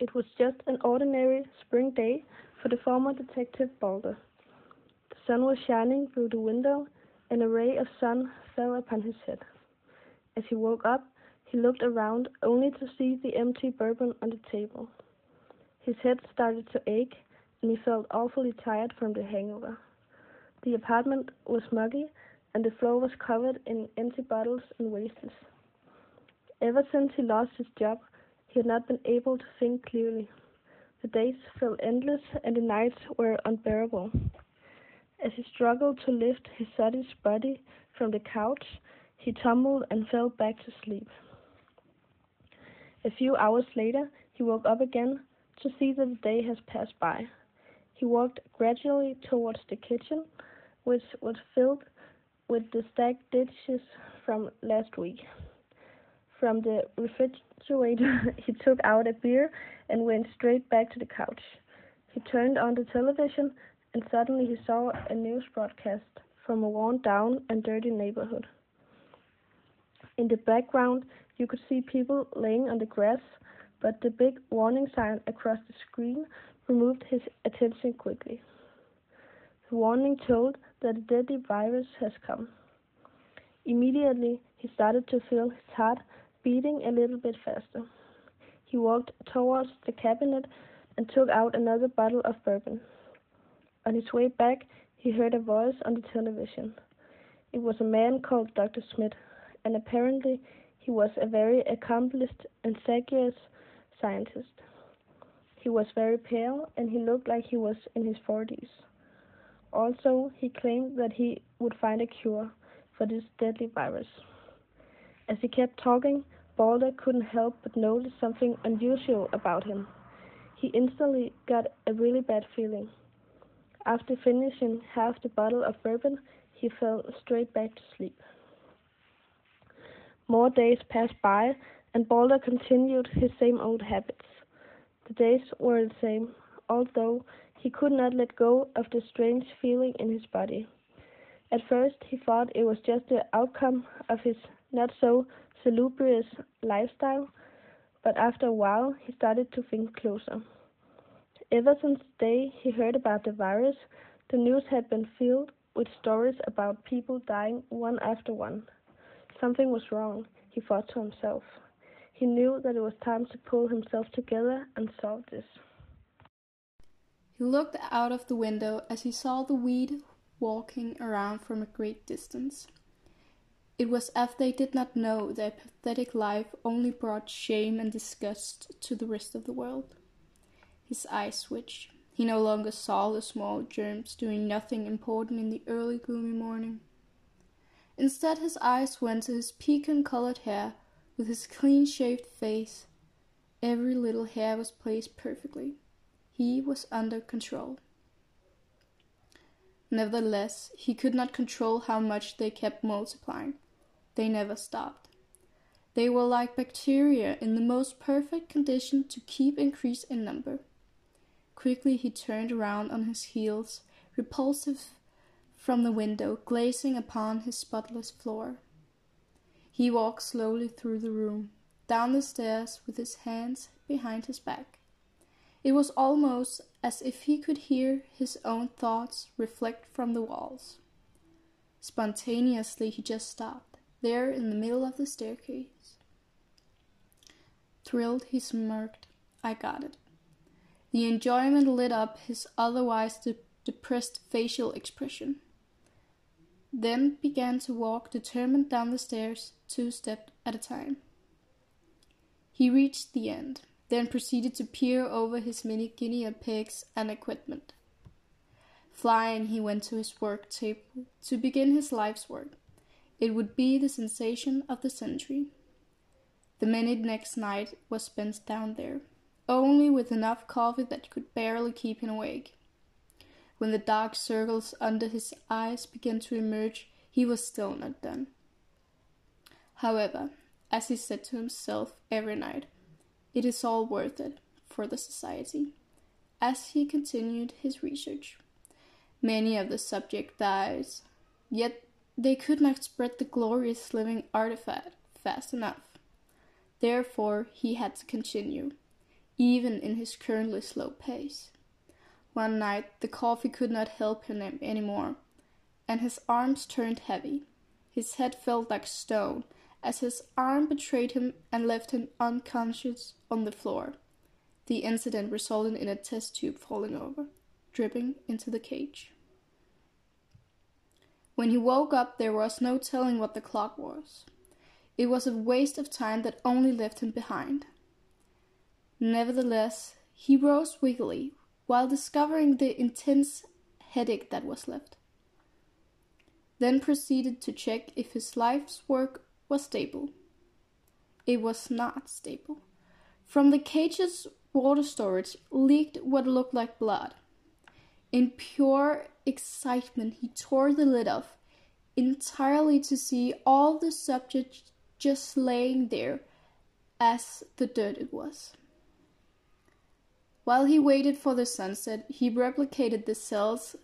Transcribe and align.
It 0.00 0.14
was 0.14 0.24
just 0.38 0.58
an 0.68 0.78
ordinary 0.84 1.44
spring 1.60 1.90
day 1.90 2.24
for 2.62 2.68
the 2.68 2.76
former 2.76 3.12
detective 3.12 3.68
Balder. 3.80 4.16
The 5.10 5.16
sun 5.26 5.44
was 5.44 5.58
shining 5.66 6.06
through 6.08 6.28
the 6.28 6.38
window, 6.38 6.86
and 7.30 7.42
a 7.42 7.48
ray 7.48 7.76
of 7.76 7.88
sun 7.98 8.30
fell 8.54 8.74
upon 8.76 9.02
his 9.02 9.16
head. 9.26 9.40
As 10.36 10.44
he 10.48 10.54
woke 10.54 10.84
up, 10.84 11.04
he 11.46 11.58
looked 11.58 11.82
around 11.82 12.28
only 12.44 12.70
to 12.70 12.88
see 12.96 13.16
the 13.16 13.34
empty 13.34 13.70
bourbon 13.70 14.14
on 14.22 14.30
the 14.30 14.40
table. 14.52 14.88
His 15.80 15.96
head 15.96 16.20
started 16.32 16.70
to 16.70 16.82
ache, 16.86 17.16
and 17.62 17.70
he 17.72 17.76
felt 17.78 18.06
awfully 18.12 18.52
tired 18.64 18.92
from 19.00 19.14
the 19.14 19.24
hangover. 19.24 19.78
The 20.62 20.74
apartment 20.74 21.30
was 21.44 21.62
muggy, 21.72 22.06
and 22.54 22.64
the 22.64 22.70
floor 22.70 23.00
was 23.00 23.10
covered 23.18 23.58
in 23.66 23.88
empty 23.96 24.22
bottles 24.22 24.62
and 24.78 24.92
wastes. 24.92 25.34
Ever 26.60 26.86
since 26.92 27.12
he 27.16 27.22
lost 27.22 27.50
his 27.56 27.66
job, 27.76 27.98
he 28.48 28.58
had 28.58 28.66
not 28.66 28.88
been 28.88 28.98
able 29.04 29.38
to 29.38 29.44
think 29.58 29.86
clearly. 29.86 30.28
The 31.02 31.08
days 31.08 31.36
felt 31.60 31.78
endless 31.82 32.22
and 32.42 32.56
the 32.56 32.60
nights 32.60 32.98
were 33.16 33.38
unbearable. 33.44 34.10
As 35.24 35.32
he 35.34 35.44
struggled 35.54 36.00
to 36.04 36.10
lift 36.10 36.48
his 36.56 36.66
sodden 36.76 37.06
body 37.22 37.60
from 37.96 38.10
the 38.10 38.20
couch, 38.20 38.64
he 39.16 39.32
tumbled 39.32 39.84
and 39.90 40.08
fell 40.08 40.30
back 40.30 40.56
to 40.64 40.72
sleep. 40.84 41.08
A 43.04 43.10
few 43.10 43.36
hours 43.36 43.64
later, 43.76 44.10
he 44.32 44.42
woke 44.42 44.66
up 44.66 44.80
again 44.80 45.20
to 45.62 45.70
see 45.78 45.92
that 45.92 46.08
the 46.08 46.16
day 46.16 46.42
has 46.42 46.58
passed 46.66 46.98
by. 46.98 47.26
He 47.94 48.06
walked 48.06 48.40
gradually 48.56 49.16
towards 49.28 49.60
the 49.68 49.76
kitchen, 49.76 50.24
which 50.84 51.02
was 51.20 51.36
filled 51.54 51.84
with 52.48 52.70
the 52.70 52.84
stacked 52.92 53.30
dishes 53.30 53.80
from 54.24 54.50
last 54.62 54.96
week. 54.96 55.20
From 56.40 56.60
the 56.62 56.84
he 58.36 58.52
took 58.64 58.78
out 58.84 59.06
a 59.06 59.12
beer 59.12 59.50
and 59.88 60.04
went 60.04 60.26
straight 60.34 60.68
back 60.70 60.90
to 60.92 60.98
the 60.98 61.06
couch. 61.06 61.40
He 62.12 62.20
turned 62.20 62.58
on 62.58 62.74
the 62.74 62.84
television, 62.92 63.52
and 63.94 64.02
suddenly 64.10 64.46
he 64.46 64.56
saw 64.66 64.90
a 65.10 65.14
news 65.14 65.44
broadcast 65.54 66.04
from 66.46 66.62
a 66.62 66.68
worn 66.68 66.98
down 66.98 67.42
and 67.50 67.62
dirty 67.62 67.90
neighborhood. 67.90 68.46
In 70.16 70.28
the 70.28 70.36
background, 70.38 71.04
you 71.36 71.46
could 71.46 71.60
see 71.68 71.80
people 71.80 72.26
laying 72.34 72.68
on 72.70 72.78
the 72.78 72.86
grass, 72.86 73.20
but 73.80 74.00
the 74.00 74.10
big 74.10 74.40
warning 74.50 74.86
sign 74.96 75.20
across 75.26 75.58
the 75.68 75.74
screen 75.88 76.26
removed 76.66 77.04
his 77.08 77.20
attention 77.44 77.92
quickly. 77.92 78.42
The 79.70 79.76
warning 79.76 80.16
told 80.26 80.56
that 80.80 80.96
a 80.96 81.00
deadly 81.00 81.36
virus 81.46 81.86
has 82.00 82.12
come. 82.26 82.48
Immediately, 83.66 84.40
he 84.56 84.70
started 84.74 85.06
to 85.08 85.20
feel 85.28 85.50
his 85.50 85.74
heart 85.76 85.98
beating 86.48 86.80
a 86.86 86.90
little 86.90 87.18
bit 87.18 87.36
faster. 87.44 87.82
He 88.64 88.78
walked 88.78 89.10
towards 89.30 89.68
the 89.84 89.92
cabinet 89.92 90.46
and 90.96 91.06
took 91.10 91.28
out 91.28 91.54
another 91.54 91.88
bottle 91.88 92.22
of 92.24 92.42
bourbon. 92.42 92.80
On 93.84 93.94
his 93.94 94.10
way 94.14 94.28
back, 94.28 94.64
he 94.96 95.10
heard 95.10 95.34
a 95.34 95.40
voice 95.40 95.74
on 95.84 95.92
the 95.92 96.08
television. 96.10 96.72
It 97.52 97.60
was 97.60 97.76
a 97.80 97.84
man 97.84 98.22
called 98.22 98.54
Dr. 98.54 98.82
Smith, 98.94 99.12
and 99.66 99.76
apparently 99.76 100.40
he 100.78 100.90
was 100.90 101.10
a 101.20 101.26
very 101.26 101.60
accomplished 101.70 102.46
and 102.64 102.78
sagacious 102.86 103.38
scientist. 104.00 104.54
He 105.56 105.68
was 105.68 105.86
very 105.94 106.16
pale, 106.16 106.72
and 106.78 106.88
he 106.88 106.98
looked 106.98 107.28
like 107.28 107.44
he 107.44 107.58
was 107.58 107.76
in 107.94 108.06
his 108.06 108.16
forties. 108.26 108.70
Also, 109.70 110.32
he 110.38 110.48
claimed 110.48 110.98
that 110.98 111.12
he 111.12 111.42
would 111.58 111.74
find 111.78 112.00
a 112.00 112.06
cure 112.06 112.50
for 112.96 113.04
this 113.06 113.24
deadly 113.38 113.66
virus. 113.74 114.06
As 115.28 115.36
he 115.42 115.48
kept 115.48 115.78
talking, 115.82 116.24
Balder 116.58 116.90
couldn't 116.96 117.22
help 117.22 117.56
but 117.62 117.76
notice 117.76 118.12
something 118.20 118.58
unusual 118.64 119.28
about 119.32 119.62
him. 119.62 119.86
He 120.56 120.66
instantly 120.68 121.32
got 121.46 121.68
a 121.86 121.92
really 121.92 122.20
bad 122.20 122.44
feeling. 122.56 122.88
After 123.86 124.16
finishing 124.16 124.80
half 124.92 125.22
the 125.22 125.28
bottle 125.28 125.62
of 125.62 125.80
bourbon, 125.84 126.18
he 126.52 126.68
fell 126.68 127.04
straight 127.22 127.54
back 127.54 127.76
to 127.76 127.82
sleep. 127.96 128.20
More 130.26 130.50
days 130.50 130.78
passed 130.88 131.14
by, 131.22 131.54
and 131.94 132.08
Balder 132.08 132.40
continued 132.40 133.06
his 133.06 133.30
same 133.38 133.60
old 133.60 133.80
habits. 133.80 134.26
The 135.06 135.14
days 135.14 135.42
were 135.60 135.84
the 135.84 135.94
same, 136.00 136.34
although 136.68 137.24
he 137.60 137.70
could 137.70 137.92
not 137.92 138.14
let 138.14 138.34
go 138.34 138.66
of 138.74 138.86
the 138.90 139.00
strange 139.08 139.46
feeling 139.62 139.94
in 140.00 140.10
his 140.10 140.26
body. 140.26 140.66
At 141.52 141.66
first, 141.68 141.96
he 142.04 142.16
thought 142.16 142.50
it 142.56 142.64
was 142.64 142.78
just 142.84 143.08
the 143.08 143.24
outcome 143.32 143.86
of 144.08 144.18
his 144.20 144.36
not 144.72 144.90
so 145.00 145.26
salubrious 145.62 146.26
lifestyle, 146.62 147.30
but 148.02 148.16
after 148.16 148.46
a 148.46 148.52
while 148.52 148.94
he 149.04 149.12
started 149.12 149.50
to 149.52 149.62
think 149.62 149.94
closer. 149.96 150.42
Ever 151.50 151.74
since 151.80 151.98
the 151.98 152.24
day 152.26 152.52
he 152.60 152.70
heard 152.70 152.94
about 152.94 153.24
the 153.24 153.32
virus, 153.32 153.76
the 154.30 154.36
news 154.36 154.62
had 154.70 154.88
been 154.90 155.08
filled 155.18 155.50
with 155.74 155.88
stories 156.00 156.34
about 156.46 156.84
people 156.84 157.20
dying 157.26 157.62
one 157.70 157.98
after 158.00 158.32
one. 158.32 158.62
Something 159.40 159.70
was 159.70 159.90
wrong, 159.90 160.26
he 160.50 160.60
thought 160.60 160.88
to 160.88 161.00
himself. 161.00 161.42
He 162.12 162.26
knew 162.26 162.60
that 162.64 162.76
it 162.76 162.80
was 162.80 162.94
time 163.04 163.26
to 163.26 163.38
pull 163.38 163.68
himself 163.68 164.06
together 164.12 164.66
and 164.76 164.90
solve 165.00 165.24
this. 165.30 165.44
He 167.38 167.44
looked 167.44 167.76
out 167.90 168.10
of 168.10 168.26
the 168.26 168.34
window 168.34 168.82
as 168.90 169.02
he 169.02 169.12
saw 169.12 169.44
the 169.44 169.54
weed 169.54 170.02
walking 170.40 171.00
around 171.00 171.38
from 171.38 171.62
a 171.62 171.66
great 171.66 172.04
distance. 172.04 172.66
It 173.78 173.88
was 173.88 174.08
as 174.16 174.30
if 174.30 174.38
they 174.38 174.50
did 174.50 174.74
not 174.74 174.96
know 174.96 175.30
their 175.30 175.52
pathetic 175.52 176.12
life 176.12 176.52
only 176.64 176.90
brought 176.90 177.30
shame 177.30 177.78
and 177.78 177.92
disgust 177.92 178.72
to 178.80 178.96
the 178.96 179.06
rest 179.06 179.36
of 179.36 179.44
the 179.44 179.52
world. 179.52 179.94
His 180.88 181.06
eyes 181.06 181.36
switched. 181.36 181.92
He 182.12 182.24
no 182.24 182.42
longer 182.42 182.72
saw 182.72 183.12
the 183.12 183.22
small 183.22 183.62
germs 183.62 184.16
doing 184.16 184.48
nothing 184.48 184.86
important 184.86 185.38
in 185.38 185.50
the 185.50 185.62
early 185.68 185.98
gloomy 185.98 186.36
morning. 186.36 186.80
Instead, 187.96 188.38
his 188.38 188.56
eyes 188.60 189.00
went 189.00 189.22
to 189.24 189.32
his 189.32 189.52
pecan 189.52 190.02
colored 190.02 190.38
hair 190.38 190.74
with 191.16 191.28
his 191.28 191.46
clean 191.46 191.86
shaved 191.86 192.26
face. 192.26 192.86
Every 193.62 193.94
little 193.94 194.24
hair 194.24 194.56
was 194.56 194.72
placed 194.72 195.16
perfectly. 195.16 195.76
He 196.32 196.60
was 196.60 196.88
under 196.90 197.20
control. 197.20 197.78
Nevertheless, 199.88 200.72
he 200.76 200.94
could 200.94 201.14
not 201.14 201.32
control 201.32 201.80
how 201.80 202.00
much 202.00 202.38
they 202.38 202.50
kept 202.50 202.82
multiplying. 202.82 203.54
They 204.18 204.28
never 204.28 204.56
stopped. 204.56 205.10
They 205.94 206.08
were 206.08 206.24
like 206.24 206.56
bacteria 206.56 207.38
in 207.40 207.54
the 207.54 207.60
most 207.60 208.00
perfect 208.00 208.48
condition 208.48 209.04
to 209.10 209.20
keep 209.20 209.60
increase 209.60 210.02
in 210.02 210.24
number. 210.24 210.58
Quickly 211.54 211.94
he 211.96 212.10
turned 212.10 212.50
around 212.50 212.90
on 212.90 213.04
his 213.04 213.22
heels, 213.22 213.82
repulsive 214.16 214.86
from 215.54 215.84
the 215.84 215.92
window, 215.92 216.40
glazing 216.44 216.96
upon 216.96 217.42
his 217.42 217.56
spotless 217.56 218.10
floor. 218.10 218.56
He 219.70 219.88
walked 219.88 220.24
slowly 220.24 220.66
through 220.66 220.98
the 220.98 221.12
room, 221.12 221.50
down 221.86 222.12
the 222.12 222.20
stairs 222.20 222.80
with 222.88 222.96
his 222.96 223.14
hands 223.22 223.68
behind 223.86 224.26
his 224.26 224.40
back. 224.40 224.80
It 225.62 225.72
was 225.72 225.90
almost 225.90 226.60
as 226.82 227.02
if 227.02 227.22
he 227.22 227.38
could 227.38 227.58
hear 227.70 228.02
his 228.18 228.36
own 228.44 228.66
thoughts 228.66 229.28
reflect 229.36 229.86
from 229.94 230.14
the 230.14 230.22
walls. 230.22 230.78
Spontaneously 231.80 232.90
he 232.90 233.00
just 233.00 233.30
stopped 233.30 233.67
there 234.02 234.30
in 234.30 234.50
the 234.50 234.56
middle 234.56 234.84
of 234.84 234.96
the 234.96 235.06
staircase. 235.06 235.96
Thrilled, 237.84 238.24
he 238.24 238.38
smirked. 238.38 239.06
I 239.42 239.54
got 239.54 239.82
it. 239.82 239.96
The 240.92 241.06
enjoyment 241.06 241.66
lit 241.66 241.92
up 241.92 242.18
his 242.18 242.46
otherwise 242.56 243.18
de- 243.18 243.36
depressed 243.64 244.20
facial 244.30 244.72
expression. 244.72 245.36
Then 246.72 247.16
began 247.22 247.58
to 247.60 247.72
walk 247.72 248.10
determined 248.10 248.68
down 248.68 248.90
the 248.90 248.98
stairs, 248.98 249.52
two 249.68 249.90
steps 249.90 250.32
at 250.44 250.54
a 250.54 250.58
time. 250.58 250.98
He 252.52 252.70
reached 252.70 253.12
the 253.12 253.30
end, 253.30 253.62
then 253.88 254.06
proceeded 254.06 254.54
to 254.56 254.64
peer 254.64 255.04
over 255.04 255.38
his 255.38 255.64
many 255.64 255.88
guinea 255.88 256.30
pigs 256.32 256.84
and 256.96 257.10
equipment. 257.10 257.72
Flying, 258.92 259.46
he 259.46 259.60
went 259.60 259.84
to 259.84 259.96
his 259.96 260.20
work 260.20 260.50
table 260.50 261.06
to 261.22 261.36
begin 261.38 261.74
his 261.74 261.92
life's 261.92 262.28
work. 262.28 262.48
It 263.18 263.34
would 263.34 263.56
be 263.56 263.78
the 263.78 263.88
sensation 263.88 264.62
of 264.68 264.80
the 264.82 264.90
century. 264.90 265.46
The 266.60 266.66
minute 266.66 267.00
next 267.00 267.36
night 267.36 267.74
was 267.88 268.04
spent 268.04 268.44
down 268.46 268.74
there, 268.74 269.00
only 269.48 269.90
with 269.90 270.12
enough 270.12 270.46
coffee 270.46 270.84
that 270.84 271.10
could 271.10 271.34
barely 271.34 271.72
keep 271.72 272.00
him 272.00 272.10
awake. 272.10 272.54
When 273.58 273.72
the 273.72 273.78
dark 273.78 274.14
circles 274.14 274.74
under 274.80 275.08
his 275.08 275.34
eyes 275.50 275.86
began 275.86 276.20
to 276.20 276.36
emerge, 276.36 276.88
he 277.10 277.26
was 277.26 277.46
still 277.46 277.74
not 277.74 278.00
done. 278.00 278.28
However, 279.74 280.30
as 280.70 280.88
he 280.88 280.96
said 280.96 281.24
to 281.24 281.36
himself 281.36 281.94
every 282.10 282.36
night, 282.36 282.66
it 283.34 283.44
is 283.44 283.64
all 283.64 283.86
worth 283.86 284.20
it 284.20 284.38
for 284.66 284.86
the 284.86 284.98
society. 284.98 285.68
As 286.40 286.68
he 286.68 286.84
continued 286.84 287.52
his 287.60 287.82
research, 287.82 288.38
many 289.20 289.56
of 289.56 289.68
the 289.68 289.78
subject 289.78 290.38
dies, 290.38 291.02
yet 291.50 291.82
they 292.18 292.34
could 292.34 292.60
not 292.60 292.82
spread 292.82 293.12
the 293.18 293.24
glorious 293.24 293.94
living 293.94 294.24
artifact 294.34 294.96
fast 295.22 295.54
enough. 295.54 295.82
Therefore, 296.80 297.46
he 297.52 297.74
had 297.74 297.94
to 297.96 298.06
continue. 298.06 298.72
even 299.38 299.78
in 299.78 299.94
his 299.94 300.16
currently 300.16 300.60
slow 300.60 300.90
pace. 300.90 301.50
One 302.32 302.58
night 302.58 302.86
the 303.00 303.08
coffee 303.08 303.48
could 303.48 303.70
not 303.70 303.88
help 303.88 304.24
him 304.24 304.58
any 304.60 304.80
more, 304.80 305.14
and 305.86 306.00
his 306.00 306.18
arms 306.28 306.66
turned 306.66 306.98
heavy. 307.00 307.44
His 307.92 308.14
head 308.14 308.34
felt 308.34 308.68
like 308.68 308.86
stone 308.86 309.44
as 309.82 310.00
his 310.00 310.22
arm 310.36 310.68
betrayed 310.68 311.12
him 311.12 311.34
and 311.52 311.66
left 311.66 311.92
him 311.92 312.08
unconscious 312.18 313.14
on 313.30 313.44
the 313.44 313.52
floor. 313.52 313.94
The 314.66 314.78
incident 314.78 315.30
resulted 315.30 315.74
in 315.74 315.88
a 315.88 315.94
test 315.94 316.36
tube 316.36 316.58
falling 316.58 316.96
over, 316.96 317.26
dripping 317.72 318.16
into 318.26 318.50
the 318.50 318.58
cage. 318.58 319.12
When 321.38 321.50
he 321.50 321.56
woke 321.56 321.94
up, 321.94 322.18
there 322.18 322.32
was 322.32 322.60
no 322.60 322.78
telling 322.78 323.20
what 323.20 323.34
the 323.34 323.40
clock 323.40 323.78
was. 323.78 324.24
It 324.96 325.06
was 325.06 325.24
a 325.24 325.32
waste 325.32 325.78
of 325.78 325.88
time 325.88 326.22
that 326.22 326.40
only 326.44 326.72
left 326.72 326.98
him 326.98 327.12
behind. 327.12 327.64
Nevertheless, 328.98 329.94
he 330.12 330.36
rose 330.36 330.78
weakly 330.80 331.34
while 331.66 331.86
discovering 331.86 332.56
the 332.56 332.76
intense 332.80 333.44
headache 333.90 334.30
that 334.30 334.44
was 334.44 334.66
left. 334.66 334.96
Then 336.58 336.80
proceeded 336.80 337.40
to 337.42 337.52
check 337.52 337.90
if 337.94 338.14
his 338.14 338.36
life's 338.36 338.82
work 338.88 339.22
was 339.48 339.62
stable. 339.62 340.08
It 341.24 341.40
was 341.40 341.70
not 341.70 342.10
stable. 342.10 342.62
From 343.24 343.50
the 343.50 343.60
cage's 343.60 344.26
water 344.52 344.82
storage 344.82 345.36
leaked 345.52 345.98
what 346.02 346.26
looked 346.26 346.52
like 346.52 346.80
blood. 346.80 347.14
In 348.10 348.30
pure 348.30 349.06
excitement, 349.26 350.14
he 350.20 350.28
tore 350.28 350.72
the 350.72 350.86
lid 350.86 351.08
off, 351.08 351.36
entirely 351.96 352.80
to 352.80 352.96
see 352.96 353.34
all 353.44 353.78
the 353.78 353.92
subject 353.92 354.70
just 354.98 355.36
laying 355.36 355.88
there 355.88 356.20
as 356.98 357.44
the 357.56 357.66
dirt 357.66 357.98
it 357.98 358.12
was. 358.12 358.52
While 360.44 360.64
he 360.64 360.78
waited 360.78 361.18
for 361.18 361.34
the 361.34 361.44
sunset, 361.44 362.06
he 362.08 362.30
replicated 362.30 363.04
the 363.04 363.14
cells, 363.14 363.76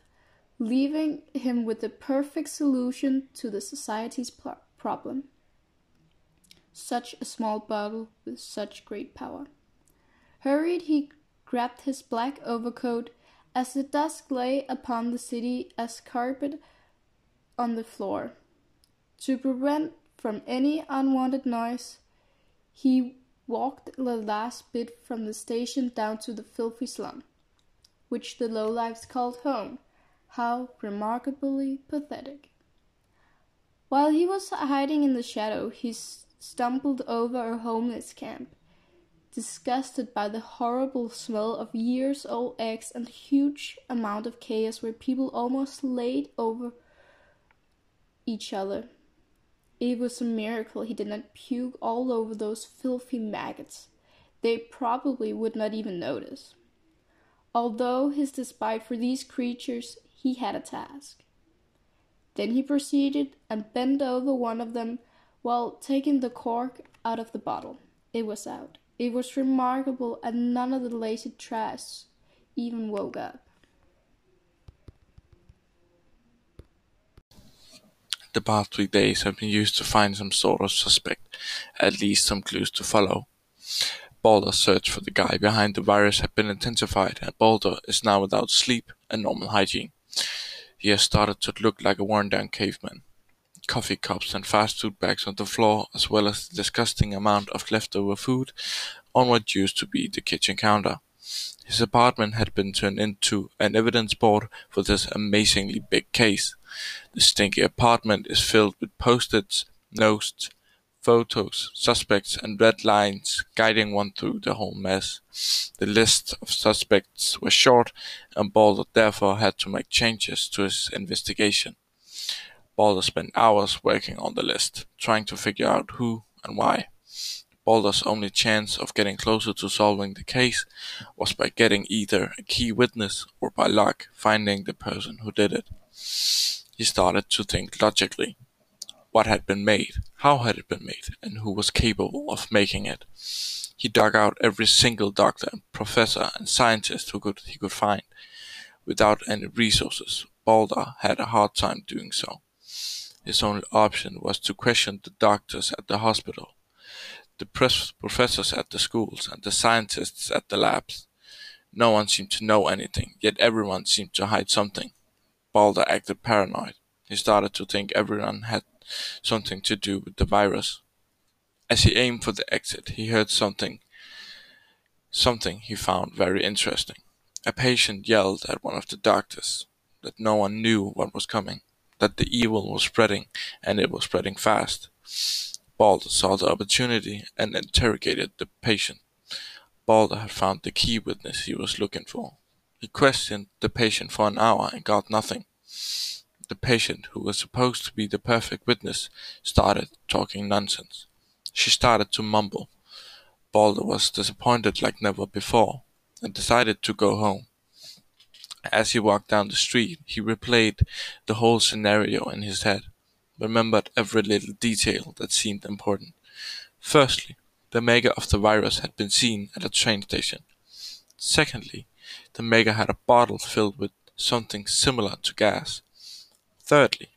leaving 0.59 1.23
him 1.35 1.65
with 1.65 1.81
the 1.81 1.91
perfect 1.91 2.49
solution 2.49 3.29
to 3.35 3.51
the 3.51 3.61
society's 3.61 4.33
problem. 4.79 5.25
Such 6.73 7.15
a 7.21 7.25
small 7.27 7.59
bottle 7.59 8.09
with 8.25 8.41
such 8.41 8.87
great 8.87 9.15
power. 9.15 9.47
Hurried, 10.41 10.83
he 10.83 11.11
grabbed 11.45 11.83
his 11.83 12.01
black 12.01 12.41
overcoat 12.45 13.11
as 13.55 13.73
the 13.73 13.83
dusk 13.83 14.31
lay 14.31 14.67
upon 14.69 15.11
the 15.11 15.19
city 15.19 15.71
as 15.79 16.01
carpet 16.01 16.61
on 17.57 17.77
the 17.77 17.85
floor. 17.85 18.33
To 19.21 19.39
prevent 19.39 19.93
from 20.17 20.43
any 20.47 20.85
unwanted 20.89 21.47
noise, 21.47 21.99
he 22.73 23.17
walked 23.47 23.97
the 23.97 24.17
last 24.17 24.73
bit 24.73 24.99
from 25.05 25.27
the 25.27 25.35
station 25.35 25.93
down 25.95 26.19
to 26.19 26.33
the 26.33 26.43
filthy 26.43 26.87
slum, 26.87 27.23
which 28.09 28.39
the 28.39 28.49
lowlifes 28.49 29.09
called 29.09 29.37
home. 29.39 29.79
How 30.29 30.71
remarkably 30.83 31.79
pathetic. 31.87 32.49
While 33.89 34.11
he 34.11 34.27
was 34.27 34.51
hiding 34.51 35.05
in 35.05 35.15
the 35.15 35.23
shadow, 35.23 35.71
he 35.71 35.93
stumbled 35.93 37.03
over 37.07 37.53
a 37.53 37.59
homeless 37.59 38.13
camp 38.13 38.49
disgusted 39.35 40.15
by 40.15 40.29
the 40.29 40.41
horrible 40.41 41.11
smell 41.11 41.57
of 41.57 41.75
years 41.75 42.25
old 42.25 42.55
eggs 42.59 42.93
and 42.95 43.09
huge 43.09 43.77
amount 43.91 44.27
of 44.27 44.39
chaos 44.39 44.81
where 44.81 44.93
people 44.93 45.29
almost 45.35 45.83
laid 45.83 46.29
over 46.39 46.73
each 48.27 48.53
other. 48.53 48.85
It 49.81 49.99
was 49.99 50.21
a 50.21 50.25
miracle 50.25 50.83
he 50.83 50.95
did 50.95 51.09
not 51.09 51.35
puke 51.35 51.77
all 51.83 52.13
over 52.13 52.35
those 52.35 52.65
filthy 52.65 53.19
maggots. 53.19 53.89
They 54.41 54.57
probably 54.57 55.33
would 55.33 55.57
not 55.57 55.75
even 55.75 55.99
notice. 55.99 56.55
Although 57.53 58.11
his 58.11 58.31
despite 58.31 58.87
for 58.87 58.97
these 58.97 59.25
creatures, 59.25 59.99
he 60.15 60.35
had 60.35 60.55
a 60.55 60.61
task. 60.61 61.23
Then 62.35 62.53
he 62.53 62.63
proceeded 62.63 63.37
and 63.51 63.73
bent 63.73 64.01
over 64.01 64.33
one 64.33 64.61
of 64.61 64.75
them 64.75 65.01
while 65.43 65.73
taking 65.73 66.21
the 66.21 66.31
cork 66.31 66.81
out 67.05 67.19
of 67.19 67.33
the 67.33 67.39
bottle. 67.39 67.79
It 68.13 68.27
was 68.27 68.47
out. 68.47 68.79
It 68.99 69.13
was 69.13 69.37
remarkable, 69.37 70.21
and 70.23 70.55
none 70.55 70.73
of 70.73 70.83
the 70.83 70.97
lazy 70.97 71.33
trash 71.37 72.05
even 72.55 72.91
woke 72.91 73.17
up. 73.17 73.41
The 78.35 78.41
past 78.41 78.75
three 78.75 78.87
days 78.87 79.23
have 79.23 79.39
been 79.39 79.49
used 79.49 79.77
to 79.79 79.85
find 79.85 80.17
some 80.17 80.33
sort 80.33 80.61
of 80.61 80.73
suspect, 80.73 81.37
at 81.79 82.01
least 82.01 82.27
some 82.27 82.43
clues 82.43 82.71
to 82.73 82.85
follow. 82.85 83.27
Balder's 84.23 84.59
search 84.59 84.91
for 84.91 85.01
the 85.01 85.11
guy 85.11 85.39
behind 85.39 85.75
the 85.75 85.83
virus 85.83 86.21
had 86.21 86.35
been 86.35 86.49
intensified, 86.49 87.19
and 87.23 87.37
Balder 87.39 87.77
is 87.87 88.05
now 88.05 88.21
without 88.21 88.51
sleep 88.51 88.93
and 89.11 89.23
normal 89.23 89.49
hygiene. 89.49 89.93
He 90.79 90.91
has 90.91 91.03
started 91.03 91.41
to 91.43 91.55
look 91.61 91.83
like 91.83 91.99
a 91.99 92.05
worn 92.05 92.29
down 92.29 92.49
caveman 92.49 93.03
coffee 93.67 93.97
cups 93.97 94.35
and 94.35 94.47
fast 94.47 94.81
food 94.81 94.99
bags 94.99 95.27
on 95.27 95.35
the 95.37 95.47
floor, 95.47 95.87
as 95.95 96.11
well 96.11 96.29
as 96.29 96.49
the 96.49 96.57
disgusting 96.57 97.15
amount 97.15 97.51
of 97.51 97.71
leftover 97.71 98.17
food 98.17 98.53
on 99.15 99.29
what 99.29 99.55
used 99.55 99.79
to 99.79 99.87
be 99.87 100.09
the 100.09 100.21
kitchen 100.21 100.57
counter. 100.57 101.01
His 101.65 101.81
apartment 101.81 102.35
had 102.35 102.55
been 102.55 102.73
turned 102.73 102.99
into 102.99 103.51
an 103.59 103.75
evidence 103.75 104.13
board 104.15 104.49
for 104.69 104.83
this 104.83 105.07
amazingly 105.07 105.81
big 105.91 106.13
case. 106.13 106.57
The 107.15 107.21
stinky 107.21 107.63
apartment 107.63 108.27
is 108.29 108.41
filled 108.41 108.75
with 108.81 108.97
post-its, 108.99 109.65
notes, 109.91 110.51
photos, 111.01 111.71
suspects, 111.75 112.37
and 112.37 112.61
red 112.61 112.85
lines 112.85 113.45
guiding 113.55 113.93
one 113.93 114.13
through 114.13 114.41
the 114.41 114.55
whole 114.55 114.75
mess. 114.75 115.21
The 115.79 115.87
list 115.87 116.35
of 116.41 116.51
suspects 116.51 117.41
was 117.41 117.53
short, 117.53 117.93
and 118.37 118.53
Balder 118.53 118.85
therefore 118.93 119.39
had 119.39 119.59
to 119.59 119.69
make 119.69 119.89
changes 119.89 120.49
to 120.51 120.63
his 120.63 120.91
investigation. 120.93 121.77
Balder 122.77 123.03
spent 123.03 123.31
hours 123.35 123.85
working 123.85 124.19
on 124.19 124.35
the 124.35 124.43
list, 124.43 124.87
trying 124.99 125.25
to 125.27 125.37
figure 125.37 125.69
out 125.69 125.91
who 125.93 126.25
and 126.43 126.57
why. 126.57 126.89
Balder's 127.65 128.03
only 128.03 128.29
chance 128.29 128.77
of 128.77 128.93
getting 128.93 129.17
closer 129.17 129.55
to 129.55 129.69
solving 129.71 130.15
the 130.15 130.25
case 130.25 130.67
was 131.17 131.33
by 131.33 131.49
getting 131.49 131.87
either 131.89 132.35
a 132.39 132.43
key 132.43 132.73
witness 132.73 133.27
or 133.41 133.51
by 133.51 133.67
luck 133.67 134.09
finding 134.13 134.65
the 134.65 134.75
person 134.75 135.19
who 135.23 135.33
did 135.33 135.53
it. 135.53 135.69
He 136.77 136.85
started 136.85 137.31
to 137.31 137.45
think 137.45 137.81
logically. 137.81 138.37
What 139.13 139.27
had 139.27 139.47
been 139.47 139.65
made, 139.65 139.95
how 140.17 140.39
had 140.39 140.59
it 140.59 140.69
been 140.69 140.85
made, 140.85 141.15
and 141.23 141.39
who 141.39 141.53
was 141.53 141.71
capable 141.71 142.31
of 142.31 142.51
making 142.51 142.85
it? 142.87 143.05
He 143.77 143.89
dug 143.89 144.17
out 144.17 144.37
every 144.41 144.67
single 144.67 145.11
doctor 145.11 145.51
professor 145.73 146.31
and 146.35 146.49
scientist 146.49 147.11
who 147.11 147.21
could 147.21 147.41
he 147.47 147.59
could 147.59 147.73
find. 147.73 148.03
Without 148.85 149.23
any 149.29 149.47
resources, 149.47 150.27
Balder 150.45 150.95
had 151.01 151.21
a 151.21 151.27
hard 151.27 151.55
time 151.55 151.85
doing 151.87 152.13
so. 152.13 152.43
His 153.25 153.43
only 153.43 153.63
option 153.73 154.19
was 154.21 154.39
to 154.41 154.55
question 154.55 155.01
the 155.03 155.11
doctors 155.11 155.73
at 155.79 155.89
the 155.89 155.99
hospital, 155.99 156.57
the 157.39 157.47
professors 157.47 158.53
at 158.53 158.69
the 158.69 158.79
schools, 158.79 159.29
and 159.33 159.43
the 159.43 159.51
scientists 159.51 160.31
at 160.31 160.49
the 160.51 160.59
labs. 160.59 161.09
No 161.73 161.91
one 161.91 162.07
seemed 162.07 162.31
to 162.33 162.45
know 162.45 162.69
anything, 162.69 163.15
yet 163.21 163.39
everyone 163.39 163.87
seemed 163.87 164.13
to 164.15 164.27
hide 164.27 164.51
something. 164.51 164.93
Balder 165.55 165.85
acted 165.89 166.23
paranoid. 166.23 166.75
He 167.05 167.17
started 167.17 167.55
to 167.55 167.65
think 167.65 167.93
everyone 167.93 168.43
had 168.43 168.65
something 169.23 169.63
to 169.63 169.75
do 169.75 170.01
with 170.01 170.17
the 170.17 170.27
virus. 170.27 170.83
As 171.71 171.85
he 171.85 171.97
aimed 171.97 172.25
for 172.25 172.33
the 172.33 172.53
exit, 172.53 172.91
he 172.91 173.09
heard 173.09 173.31
something, 173.31 173.81
something 175.11 175.61
he 175.61 175.75
found 175.75 176.15
very 176.15 176.45
interesting. 176.45 176.97
A 177.47 177.53
patient 177.53 178.07
yelled 178.07 178.45
at 178.49 178.63
one 178.63 178.77
of 178.77 178.87
the 178.87 178.99
doctors 178.99 179.67
that 180.03 180.21
no 180.21 180.35
one 180.35 180.61
knew 180.61 180.91
what 180.91 181.15
was 181.15 181.25
coming 181.25 181.63
that 182.05 182.19
the 182.19 182.29
evil 182.31 182.71
was 182.71 182.83
spreading, 182.83 183.25
and 183.63 183.81
it 183.81 183.91
was 183.91 184.05
spreading 184.05 184.35
fast. 184.35 184.91
Balder 185.79 186.11
saw 186.11 186.37
the 186.37 186.51
opportunity 186.51 187.25
and 187.39 187.57
interrogated 187.57 188.33
the 188.37 188.49
patient. 188.61 188.99
Balder 189.87 190.17
had 190.17 190.31
found 190.31 190.61
the 190.63 190.71
key 190.71 190.99
witness 190.99 191.47
he 191.47 191.55
was 191.55 191.79
looking 191.79 192.05
for. 192.05 192.37
He 192.79 192.89
questioned 192.89 193.47
the 193.61 193.71
patient 193.71 194.13
for 194.13 194.29
an 194.29 194.39
hour 194.39 194.69
and 194.71 194.85
got 194.85 195.09
nothing. 195.09 195.47
The 196.51 196.55
patient, 196.55 197.07
who 197.13 197.21
was 197.21 197.39
supposed 197.39 197.87
to 197.87 197.95
be 197.95 198.07
the 198.07 198.19
perfect 198.19 198.67
witness, 198.67 199.09
started 199.43 199.89
talking 200.07 200.47
nonsense. 200.47 201.07
She 201.55 201.71
started 201.71 202.13
to 202.13 202.23
mumble. 202.23 202.69
Balder 203.51 203.83
was 203.83 204.11
disappointed 204.11 204.83
like 204.83 205.01
never 205.01 205.27
before 205.27 205.85
and 206.23 206.35
decided 206.35 206.83
to 206.83 206.93
go 206.93 207.17
home. 207.17 207.47
As 208.73 208.93
he 208.93 208.99
walked 208.99 209.29
down 209.29 209.49
the 209.49 209.57
street, 209.57 210.01
he 210.05 210.21
replayed 210.21 210.83
the 211.27 211.35
whole 211.35 211.61
scenario 211.61 212.25
in 212.31 212.43
his 212.43 212.63
head, 212.63 212.83
remembered 213.39 213.91
every 213.97 214.23
little 214.23 214.55
detail 214.55 215.15
that 215.19 215.33
seemed 215.33 215.65
important. 215.65 216.15
Firstly, 216.81 217.37
the 217.71 217.81
maker 217.81 218.11
of 218.11 218.29
the 218.29 218.39
virus 218.39 218.79
had 218.79 218.97
been 218.97 219.11
seen 219.11 219.51
at 219.57 219.65
a 219.65 219.69
train 219.69 220.03
station. 220.03 220.45
Secondly, 221.17 221.87
the 222.35 222.43
maker 222.43 222.73
had 222.73 222.91
a 222.91 222.99
bottle 223.07 223.39
filled 223.39 223.79
with 223.79 223.91
something 224.17 224.67
similar 224.67 225.17
to 225.23 225.35
gas. 225.35 225.83
Thirdly, 226.61 227.11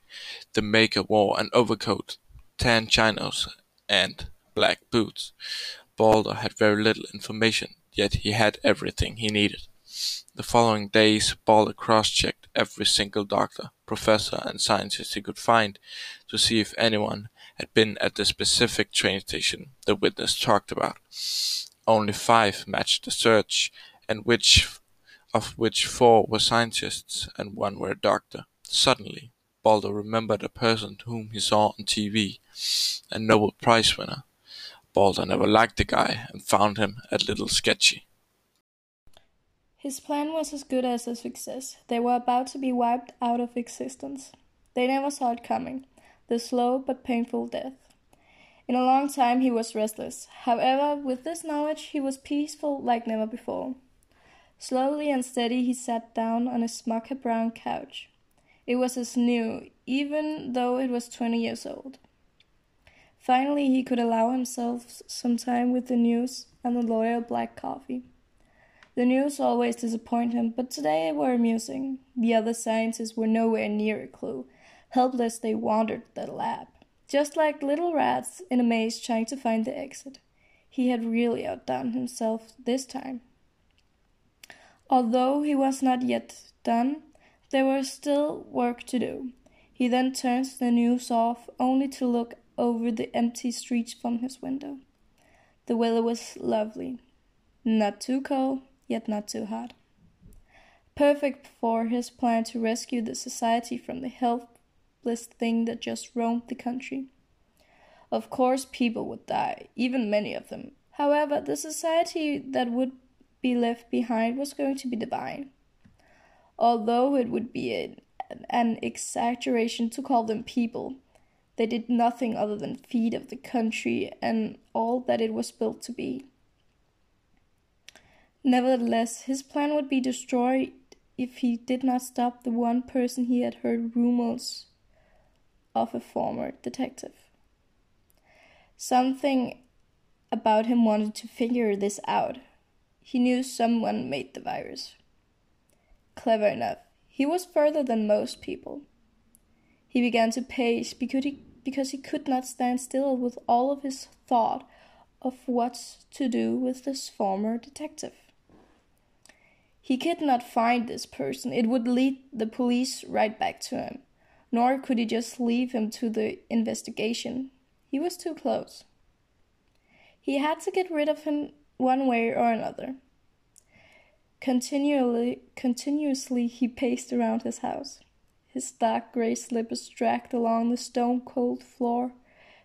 the 0.54 0.62
maker 0.62 1.04
wore 1.04 1.40
an 1.40 1.50
overcoat, 1.54 2.18
tan 2.58 2.88
chinos, 2.88 3.48
and 3.88 4.30
black 4.56 4.80
boots. 4.90 5.32
Balder 5.96 6.36
had 6.36 6.58
very 6.58 6.84
little 6.84 7.06
information, 7.14 7.76
yet 7.94 8.16
he 8.16 8.32
had 8.32 8.58
everything 8.64 9.18
he 9.18 9.28
needed. 9.30 9.68
The 10.36 10.44
following 10.44 10.90
days, 10.90 11.36
Balder 11.46 11.74
cross-checked 11.74 12.48
every 12.54 12.86
single 12.86 13.24
doctor, 13.24 13.72
professor, 13.86 14.42
and 14.46 14.60
scientist 14.60 15.14
he 15.14 15.22
could 15.22 15.38
find 15.38 15.80
to 16.28 16.38
see 16.38 16.60
if 16.60 16.74
anyone 16.78 17.30
had 17.56 17.74
been 17.74 17.98
at 18.00 18.16
the 18.16 18.26
specific 18.26 18.92
train 18.92 19.22
station 19.22 19.72
the 19.86 19.96
witness 19.96 20.38
talked 20.38 20.72
about. 20.72 20.98
Only 21.88 22.14
five 22.14 22.66
matched 22.68 23.06
the 23.06 23.12
search, 23.12 23.72
and 24.10 24.26
which 24.26 24.68
of 25.34 25.58
which 25.58 25.86
four 25.86 26.26
were 26.28 26.40
scientists 26.40 27.30
and 27.38 27.56
one 27.56 27.80
were 27.80 27.92
a 27.92 28.00
doctor. 28.00 28.46
Suddenly, 28.64 29.32
Balder 29.64 29.94
remembered 29.94 30.44
a 30.44 30.50
person 30.50 30.98
whom 31.06 31.30
he 31.32 31.40
saw 31.40 31.68
on 31.68 31.86
TV, 31.86 32.40
a 33.12 33.20
Nobel 33.20 33.54
Prize 33.62 33.98
winner. 33.98 34.24
Balder 34.94 35.26
never 35.26 35.48
liked 35.48 35.78
the 35.78 35.84
guy 35.84 36.28
and 36.30 36.44
found 36.44 36.78
him 36.78 36.98
a 37.12 37.18
little 37.28 37.48
sketchy. 37.48 38.07
His 39.78 40.00
plan 40.00 40.34
was 40.34 40.54
as 40.54 40.64
good 40.64 40.84
as 40.84 41.08
a 41.08 41.16
success. 41.16 41.78
They 41.88 42.00
were 42.00 42.16
about 42.16 42.48
to 42.48 42.58
be 42.58 42.72
wiped 42.72 43.12
out 43.22 43.40
of 43.40 43.56
existence. 43.56 44.32
They 44.74 44.88
never 44.88 45.12
saw 45.12 45.32
it 45.32 45.44
coming 45.44 45.86
the 46.28 46.40
slow 46.40 46.78
but 46.78 47.06
painful 47.06 47.48
death. 47.48 47.74
In 48.68 48.76
a 48.76 48.84
long 48.84 49.08
time 49.08 49.40
he 49.40 49.50
was 49.50 49.76
restless. 49.76 50.28
However, 50.42 51.00
with 51.02 51.24
this 51.24 51.44
knowledge 51.44 51.84
he 51.84 52.00
was 52.00 52.18
peaceful 52.18 52.82
like 52.82 53.08
never 53.08 53.26
before. 53.26 53.76
Slowly 54.60 55.10
and 55.10 55.24
steady 55.24 55.64
he 55.64 55.74
sat 55.74 56.14
down 56.14 56.48
on 56.48 56.64
his 56.64 56.86
mocha 56.86 57.16
brown 57.16 57.52
couch. 57.52 58.10
It 58.66 58.76
was 58.76 58.98
as 58.98 59.16
new, 59.16 59.70
even 59.86 60.54
though 60.54 60.80
it 60.80 60.90
was 60.90 61.08
twenty 61.08 61.44
years 61.44 61.66
old. 61.66 62.00
Finally, 63.20 63.68
he 63.68 63.84
could 63.84 64.00
allow 64.00 64.32
himself 64.32 65.02
some 65.08 65.38
time 65.38 65.72
with 65.72 65.88
the 65.88 65.96
news 65.96 66.48
and 66.64 66.76
the 66.76 66.82
loyal 66.82 67.22
black 67.22 67.56
coffee. 67.56 68.04
The 68.98 69.06
news 69.06 69.40
always 69.40 69.76
disappointed 69.76 70.34
him, 70.34 70.54
but 70.58 70.72
today 70.72 71.12
were 71.12 71.32
amusing. 71.32 72.00
The 72.16 72.34
other 72.34 72.56
scientists 72.56 73.16
were 73.16 73.28
nowhere 73.28 73.70
near 73.70 74.02
a 74.02 74.08
clue. 74.08 74.48
Helpless, 74.90 75.38
they 75.38 75.54
wandered 75.54 76.02
the 76.16 76.26
lab, 76.26 76.66
just 77.08 77.38
like 77.38 77.62
little 77.62 77.94
rats 77.94 78.42
in 78.50 78.60
a 78.60 78.64
maze 78.64 79.00
trying 79.00 79.28
to 79.28 79.38
find 79.38 79.66
the 79.66 79.78
exit. 79.78 80.18
He 80.68 80.90
had 80.90 81.06
really 81.06 81.46
outdone 81.46 81.92
himself 81.92 82.54
this 82.58 82.88
time. 82.88 83.22
Although 84.90 85.44
he 85.44 85.54
was 85.54 85.84
not 85.84 86.02
yet 86.02 86.34
done, 86.64 87.04
there 87.52 87.66
was 87.66 87.92
still 87.92 88.48
work 88.50 88.82
to 88.86 88.98
do. 88.98 89.30
He 89.72 89.88
then 89.88 90.12
turned 90.12 90.48
the 90.58 90.72
news 90.72 91.12
off, 91.12 91.52
only 91.60 91.88
to 91.90 92.08
look 92.08 92.34
over 92.58 92.92
the 92.92 93.16
empty 93.16 93.52
streets 93.52 93.94
from 93.94 94.20
his 94.20 94.42
window. 94.42 94.80
The 95.68 95.78
weather 95.78 96.02
was 96.02 96.36
lovely. 96.42 96.98
Not 97.64 98.02
too 98.02 98.22
cold, 98.22 98.62
yet 98.88 99.08
not 99.08 99.28
too 99.28 99.46
hot. 99.46 99.74
Perfect 100.96 101.48
for 101.62 101.86
his 101.86 102.10
plan 102.10 102.44
to 102.46 102.60
rescue 102.60 103.02
the 103.02 103.16
society 103.16 103.78
from 103.78 104.02
the 104.02 104.10
helpless 104.10 105.26
thing 105.26 105.66
that 105.66 105.82
just 105.82 106.16
roamed 106.16 106.44
the 106.48 106.56
country. 106.56 107.06
Of 108.12 108.30
course, 108.30 108.66
people 108.72 109.06
would 109.08 109.26
die, 109.26 109.68
even 109.76 110.10
many 110.10 110.34
of 110.34 110.50
them. 110.50 110.72
However, 110.92 111.40
the 111.40 111.56
society 111.56 112.40
that 112.40 112.72
would 112.72 112.94
be 113.42 113.56
left 113.56 113.92
behind 113.92 114.38
was 114.38 114.54
going 114.54 114.78
to 114.78 114.88
be 114.88 114.96
divine. 114.96 115.52
Although 116.58 117.16
it 117.16 117.30
would 117.30 117.54
be 117.54 117.76
an, 117.76 118.02
an 118.50 118.80
exaggeration 118.82 119.90
to 119.92 120.02
call 120.02 120.24
them 120.24 120.44
people, 120.44 120.96
they 121.58 121.66
did 121.66 121.90
nothing 121.90 122.36
other 122.36 122.56
than 122.56 122.78
feed 122.78 123.14
of 123.14 123.28
the 123.28 123.36
country 123.36 124.12
and 124.22 124.58
all 124.74 125.02
that 125.02 125.22
it 125.22 125.34
was 125.34 125.52
built 125.52 125.82
to 125.84 125.92
be. 125.92 126.26
Nevertheless, 128.48 129.24
his 129.24 129.44
plan 129.44 129.76
would 129.76 129.90
be 129.90 130.00
destroyed 130.00 130.72
if 131.18 131.40
he 131.40 131.58
did 131.58 131.84
not 131.84 132.02
stop 132.02 132.44
the 132.44 132.50
one 132.50 132.82
person 132.82 133.26
he 133.26 133.42
had 133.42 133.56
heard 133.56 133.94
rumors 133.94 134.68
of 135.76 135.94
a 135.94 136.00
former 136.00 136.54
detective. 136.64 137.12
Something 138.78 139.64
about 140.32 140.66
him 140.68 140.86
wanted 140.86 141.14
to 141.16 141.28
figure 141.28 141.76
this 141.76 142.00
out. 142.08 142.38
He 143.02 143.20
knew 143.20 143.44
someone 143.44 144.10
made 144.10 144.34
the 144.34 144.40
virus. 144.40 144.96
Clever 146.16 146.48
enough, 146.48 146.78
he 147.10 147.26
was 147.26 147.44
further 147.44 147.84
than 147.84 148.08
most 148.08 148.40
people. 148.40 148.84
He 149.90 150.00
began 150.00 150.32
to 150.32 150.42
pace 150.42 150.94
because 150.94 151.26
he, 151.26 151.44
because 151.66 151.90
he 151.90 151.98
could 151.98 152.30
not 152.30 152.46
stand 152.46 152.80
still 152.80 153.18
with 153.18 153.38
all 153.46 153.74
of 153.74 153.84
his 153.84 154.08
thought 154.26 154.66
of 155.22 155.36
what 155.48 155.98
to 156.12 156.30
do 156.30 156.56
with 156.56 156.86
this 156.86 157.10
former 157.10 157.58
detective. 157.58 158.14
He 159.88 159.98
could 159.98 160.20
not 160.20 160.44
find 160.44 160.86
this 160.86 161.06
person, 161.06 161.54
it 161.54 161.66
would 161.66 161.88
lead 161.88 162.20
the 162.34 162.46
police 162.46 163.06
right 163.06 163.40
back 163.40 163.62
to 163.62 163.78
him. 163.78 164.00
Nor 164.52 164.80
could 164.80 164.98
he 164.98 165.06
just 165.06 165.40
leave 165.40 165.72
him 165.72 165.90
to 165.92 166.10
the 166.10 166.40
investigation. 166.50 167.52
He 167.90 167.98
was 167.98 168.18
too 168.18 168.36
close. 168.36 168.84
He 170.20 170.40
had 170.40 170.60
to 170.60 170.72
get 170.72 170.92
rid 170.92 171.08
of 171.08 171.24
him 171.24 171.52
one 171.78 172.06
way 172.06 172.32
or 172.32 172.52
another. 172.52 172.96
Continually, 174.42 175.44
continuously 175.56 176.48
he 176.48 176.68
paced 176.68 177.14
around 177.14 177.44
his 177.44 177.60
house. 177.60 178.02
His 178.46 178.70
dark 178.72 179.14
gray 179.14 179.36
slippers 179.36 179.88
dragged 179.88 180.34
along 180.34 180.70
the 180.70 180.76
stone 180.76 181.22
cold 181.22 181.64
floor, 181.64 182.12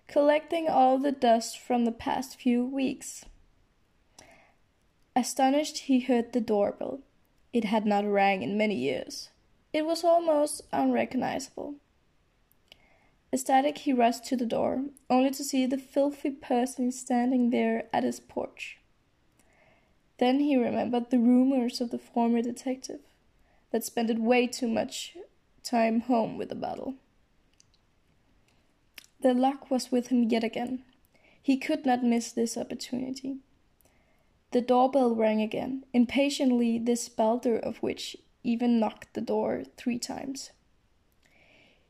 collecting 0.09 0.69
all 0.69 0.99
the 0.99 1.13
dust 1.13 1.57
from 1.57 1.85
the 1.85 1.93
past 1.93 2.41
few 2.41 2.65
weeks. 2.65 3.25
Astonished, 5.15 5.79
he 5.87 6.01
heard 6.01 6.33
the 6.33 6.41
doorbell. 6.41 6.99
It 7.53 7.65
had 7.65 7.85
not 7.85 8.05
rang 8.05 8.43
in 8.43 8.57
many 8.57 8.75
years. 8.75 9.29
It 9.73 9.85
was 9.85 10.05
almost 10.05 10.63
unrecognizable. 10.73 11.75
Ecstatic, 13.33 13.79
he 13.79 13.93
rushed 13.93 14.25
to 14.27 14.37
the 14.37 14.47
door, 14.47 14.85
only 15.09 15.31
to 15.31 15.45
see 15.45 15.65
the 15.65 15.79
filthy 15.79 16.31
person 16.31 16.93
standing 16.93 17.51
there 17.51 17.85
at 17.93 18.05
his 18.05 18.21
porch. 18.21 18.79
Then 20.19 20.41
he 20.41 20.57
remembered 20.57 21.11
the 21.11 21.19
rumors 21.19 21.81
of 21.81 21.91
the 21.91 21.99
former 21.99 22.43
detective 22.43 23.01
that 23.71 23.85
spent 23.85 24.19
way 24.19 24.47
too 24.47 24.69
much 24.69 25.17
time 25.63 26.01
home 26.01 26.37
with 26.37 26.51
the 26.51 26.55
bottle. 26.55 26.95
The 29.21 29.35
luck 29.35 29.71
was 29.71 29.91
with 29.91 30.09
him 30.09 30.25
yet 30.25 30.45
again. 30.45 30.85
He 31.41 31.57
could 31.57 31.87
not 31.87 32.05
miss 32.05 32.33
this 32.33 32.57
opportunity. 32.57 33.39
The 34.53 34.61
doorbell 34.61 35.15
rang 35.15 35.41
again, 35.41 35.85
impatiently, 35.95 36.79
this 36.79 37.09
Balder 37.09 37.59
of 37.59 37.79
which 37.79 38.17
even 38.45 38.79
knocked 38.79 39.15
the 39.15 39.23
door 39.23 39.65
three 39.79 39.99
times. 39.99 40.51